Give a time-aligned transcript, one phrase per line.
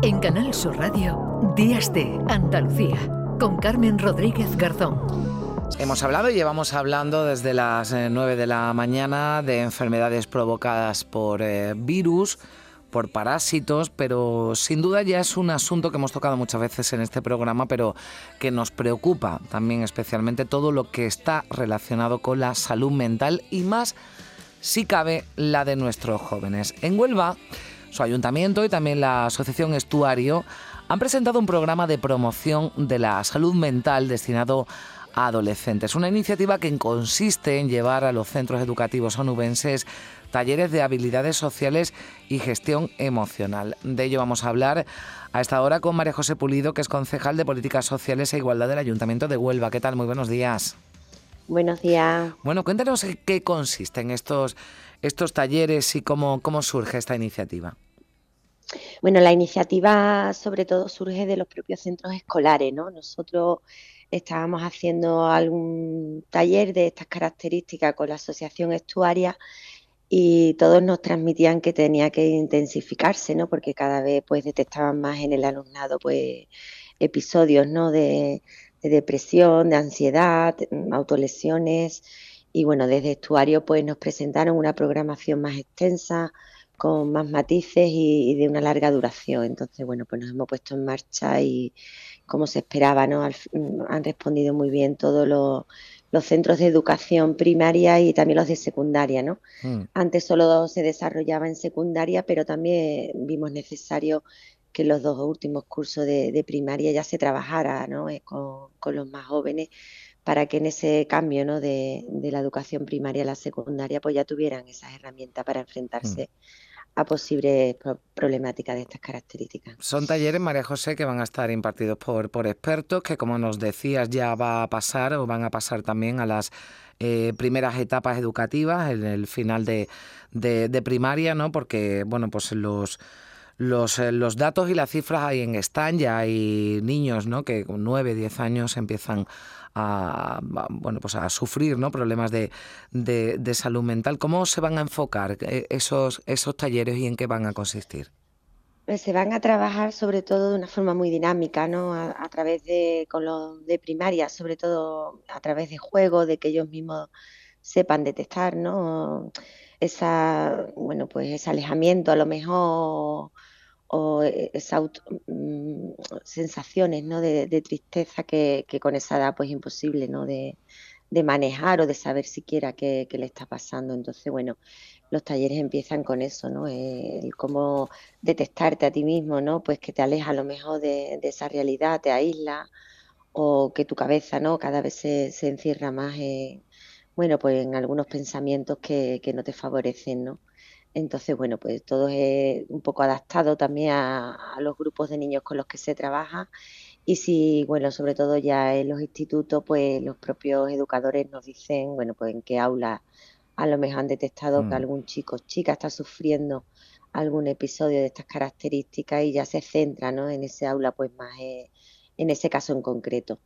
[0.00, 2.96] En Canal Sur Radio, Días de Andalucía,
[3.40, 5.00] con Carmen Rodríguez Garzón.
[5.80, 11.02] Hemos hablado y llevamos hablando desde las 9 eh, de la mañana de enfermedades provocadas
[11.02, 12.38] por eh, virus,
[12.90, 17.00] por parásitos, pero sin duda ya es un asunto que hemos tocado muchas veces en
[17.00, 17.96] este programa, pero
[18.38, 23.62] que nos preocupa también especialmente todo lo que está relacionado con la salud mental y
[23.62, 23.96] más
[24.60, 26.74] si cabe la de nuestros jóvenes.
[26.82, 27.36] En Huelva,
[27.90, 30.44] su ayuntamiento y también la Asociación Estuario
[30.88, 34.66] han presentado un programa de promoción de la salud mental destinado
[35.14, 35.94] a adolescentes.
[35.94, 39.86] Una iniciativa que consiste en llevar a los centros educativos onubenses
[40.30, 41.94] talleres de habilidades sociales
[42.28, 43.76] y gestión emocional.
[43.82, 44.86] De ello vamos a hablar
[45.32, 48.68] a esta hora con María José Pulido, que es concejal de Políticas Sociales e Igualdad
[48.68, 49.70] del Ayuntamiento de Huelva.
[49.70, 49.96] ¿Qué tal?
[49.96, 50.76] Muy buenos días.
[51.48, 52.32] Buenos días.
[52.42, 54.54] Bueno, cuéntanos qué consisten estos,
[55.02, 57.76] estos talleres y cómo, cómo surge esta iniciativa.
[59.00, 62.90] Bueno, la iniciativa sobre todo surge de los propios centros escolares, ¿no?
[62.90, 63.58] Nosotros
[64.10, 69.38] estábamos haciendo algún taller de estas características con la Asociación Estuaria
[70.08, 73.48] y todos nos transmitían que tenía que intensificarse, ¿no?
[73.48, 76.46] Porque cada vez pues detectaban más en el alumnado pues
[76.98, 77.90] episodios, ¿no?
[77.90, 78.42] De,
[78.82, 80.56] de depresión, de ansiedad,
[80.92, 82.02] autolesiones
[82.52, 86.32] y bueno, desde Estuario pues nos presentaron una programación más extensa,
[86.78, 89.44] con más matices y, de una larga duración.
[89.44, 91.74] Entonces, bueno, pues nos hemos puesto en marcha y
[92.24, 93.28] como se esperaba, ¿no?
[93.52, 95.66] Mm, han respondido muy bien todos los,
[96.24, 99.40] centros de educación primaria y también los de secundaria, ¿no?
[99.62, 99.82] Mm.
[99.94, 104.22] Antes solo se desarrollaba en secundaria, pero también vimos necesario
[104.72, 108.08] que los dos últimos cursos de, primaria ya se trabajara ¿no?
[108.08, 109.70] Eh, con, los más jóvenes
[110.28, 111.58] para que en ese cambio ¿no?
[111.58, 117.00] de, la educación primaria a la secundaria pues ya tuvieran esas herramientas para enfrentarse mm.
[117.00, 117.76] a posibles
[118.12, 119.76] problemáticas de estas características.
[119.80, 123.58] Son talleres, María José, que van a estar impartidos por, por expertos, que como nos
[123.58, 126.50] decías ya va a pasar o van a pasar también a las
[126.98, 129.88] eh, primeras etapas educativas, en el final de,
[130.32, 131.50] de primaria, ¿no?
[131.52, 133.00] Porque, bueno, pues los
[133.58, 137.42] los, eh, los datos y las cifras ahí en están, ya hay niños ¿no?
[137.42, 139.26] que con 9, 10 años empiezan
[139.74, 141.90] a, bueno, pues a sufrir ¿no?
[141.90, 142.50] problemas de,
[142.92, 144.18] de, salud mental.
[144.18, 148.12] ¿Cómo se van a enfocar eh, esos, esos talleres y en qué van a consistir?
[148.86, 151.92] Pues se van a trabajar sobre todo de una forma muy dinámica, ¿no?
[151.92, 156.48] A, través de, con los de primaria, sobre todo a través de juegos, de que
[156.48, 157.10] ellos mismos
[157.60, 159.30] sepan detectar, ¿no?
[159.80, 163.30] Esa, bueno, pues ese alejamiento a lo mejor
[163.88, 164.82] o e, esas
[165.26, 165.92] mm,
[166.24, 167.20] sensaciones ¿no?
[167.20, 170.26] de, tristeza que, con esa edad pues imposible ¿no?
[170.26, 170.56] de,
[171.24, 173.94] manejar o de saber siquiera qué, le está pasando.
[173.94, 174.58] Entonces, bueno,
[175.10, 176.66] los talleres empiezan con eso, ¿no?
[176.68, 177.88] El cómo
[178.22, 179.62] detectarte a ti mismo, ¿no?
[179.62, 182.68] Pues que te aleja a lo mejor de, esa realidad, te aísla
[183.32, 184.58] o que tu cabeza, ¿no?
[184.58, 186.62] Cada vez se, se encierra más en,
[187.18, 190.38] bueno, pues en algunos pensamientos que, que no te favorecen, ¿no?
[190.94, 195.56] Entonces, bueno, pues todo es un poco adaptado también a, los grupos de niños con
[195.56, 196.48] los que se trabaja.
[197.04, 201.96] Y si, bueno, sobre todo ya en los institutos, pues los propios educadores nos dicen,
[201.96, 203.02] bueno, pues en qué aula
[203.56, 204.74] a lo mejor han detectado que mm.
[204.74, 206.66] algún chico o chica está sufriendo
[207.12, 210.30] algún episodio de estas características y ya se centra ¿no?
[210.30, 211.68] en ese aula, pues más eh,
[212.16, 213.40] en ese caso en concreto.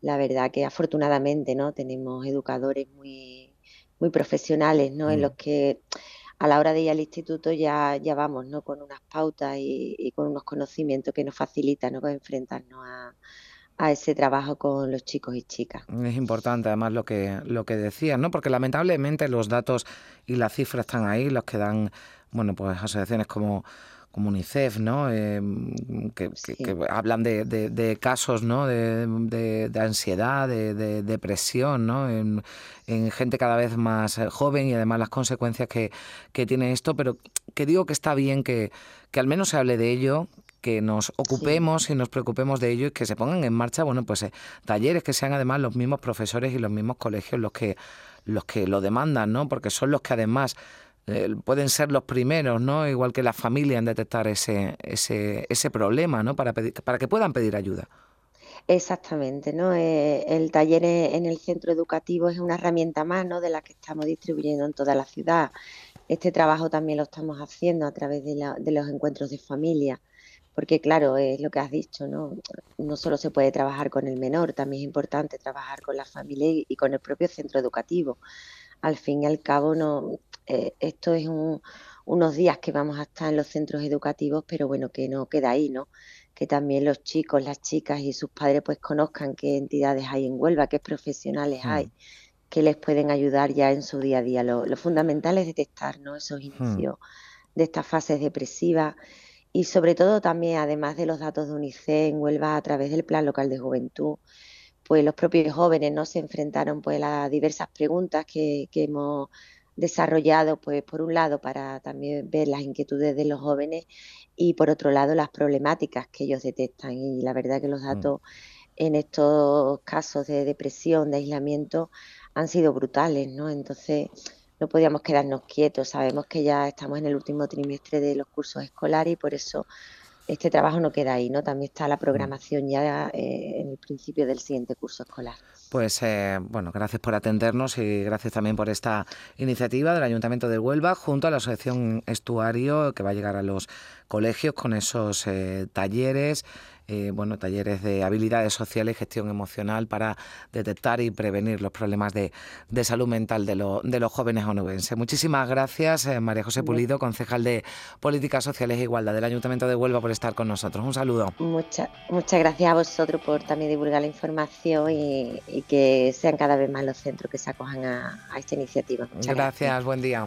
[0.00, 3.52] La verdad que afortunadamente no tenemos educadores muy,
[3.98, 5.10] muy profesionales, ¿no?
[5.10, 5.22] En mm.
[5.22, 5.80] los que
[6.38, 8.62] a la hora de ir al instituto ya, ya vamos ¿no?
[8.62, 12.06] con unas pautas y, con unos conocimientos que nos facilitan ¿no?
[12.06, 13.12] enfrentarnos a,
[13.78, 15.82] a ese trabajo con los chicos y chicas.
[16.04, 18.30] Es importante además lo que, lo que decías, ¿no?
[18.30, 19.86] Porque lamentablemente los datos
[20.26, 21.90] y las cifras están ahí, los que dan,
[22.32, 23.64] bueno, pues asociaciones como
[24.18, 25.12] como UNICEF, ¿no?
[25.12, 25.40] Eh,
[26.16, 26.28] que,
[26.90, 28.66] hablan de, casos, ¿no?
[28.66, 32.10] De, ansiedad, de, depresión, ¿no?
[32.10, 32.42] En,
[33.12, 35.92] gente cada vez más eh, joven y además las consecuencias que,
[36.32, 37.16] tiene esto, pero
[37.54, 38.72] que digo que está bien que,
[39.14, 40.26] al menos se hable de ello,
[40.62, 44.02] que nos ocupemos y nos preocupemos de ello y que se pongan en marcha, bueno,
[44.02, 44.32] pues eh,
[44.64, 47.76] talleres que sean además los mismos profesores y los mismos colegios los que
[48.24, 49.48] los que lo demandan, ¿no?
[49.48, 50.54] Porque son los que además
[51.08, 52.86] eh, pueden ser los primeros, ¿no?
[52.86, 56.36] Igual que la familia en detectar ese, ese, ese problema, ¿no?
[56.36, 57.88] Para, para que puedan pedir ayuda.
[58.66, 59.72] Exactamente, ¿no?
[59.72, 63.40] Eh, el taller e, en el centro educativo es una herramienta más, ¿no?
[63.40, 65.50] De la que estamos distribuyendo en toda la ciudad.
[66.08, 70.00] Este trabajo también lo estamos haciendo a través de, de los encuentros de familia,
[70.54, 72.36] porque claro, es lo que has dicho, ¿no?
[72.76, 76.64] No solo se puede trabajar con el menor, también es importante trabajar con la familia
[76.68, 78.18] y con el propio centro educativo
[78.80, 81.60] al fin y al cabo no, eh, esto es un,
[82.08, 85.50] unos días que vamos a estar en los centros educativos, pero bueno, que no queda
[85.50, 85.88] ahí, ¿no?
[86.34, 90.40] Que también los chicos, las chicas y sus padres pues conozcan qué entidades hay en
[90.40, 91.92] Huelva, qué profesionales hay, mm.
[92.48, 94.42] que les pueden ayudar ya en su día a día.
[94.42, 96.16] Lo, fundamental es detectar, ¿no?
[96.16, 96.44] Esos mm.
[96.44, 96.96] inicios
[97.54, 98.94] de estas fases depresivas
[99.52, 103.04] y sobre todo también, además de los datos de UNICEF en Huelva a través del
[103.04, 104.16] Plan Local de Juventud,
[104.88, 109.28] pues los propios jóvenes no se enfrentaron pues a las diversas preguntas que, hemos
[109.76, 113.86] desarrollado, pues por un lado para también ver las inquietudes de los jóvenes
[114.34, 116.92] y por otro lado las problemáticas que ellos detectan.
[116.92, 117.86] Y la verdad que los mm.
[117.86, 118.20] datos
[118.76, 121.90] en estos casos de depresión, de aislamiento,
[122.32, 123.50] han sido brutales, ¿no?
[123.50, 124.08] Entonces
[124.58, 125.90] no podíamos quedarnos quietos.
[125.90, 129.66] Sabemos que ya estamos en el último trimestre de los cursos escolares y por eso
[130.28, 131.42] este trabajo no queda ahí, ¿no?
[131.42, 132.00] También está la mm.
[132.00, 135.34] programación ya eh, en el principio del siguiente curso escolar.
[135.70, 139.06] Pues eh, bueno, gracias por atendernos y gracias también por esta
[139.38, 143.42] iniciativa del Ayuntamiento de Huelva junto a la Asociación Estuario que va a llegar a
[143.42, 143.68] los
[144.06, 146.44] colegios con esos eh, talleres
[146.90, 150.16] eh, bueno, talleres de habilidades sociales y gestión emocional para
[150.52, 152.32] detectar y prevenir los problemas de,
[152.82, 154.96] salud mental de, los jóvenes onubenses.
[154.96, 157.62] Muchísimas gracias, eh, María José Pulido, concejal de
[158.00, 160.82] Políticas Sociales e Igualdad del Ayuntamiento de Huelva, por estar con nosotros.
[160.82, 161.34] Un saludo.
[161.38, 166.84] muchas gracias a vosotros por también divulgar la información y, que sean cada vez más
[166.84, 169.06] los centros que se acojan a, esta iniciativa.
[169.12, 170.26] Muchas gracias, buen día.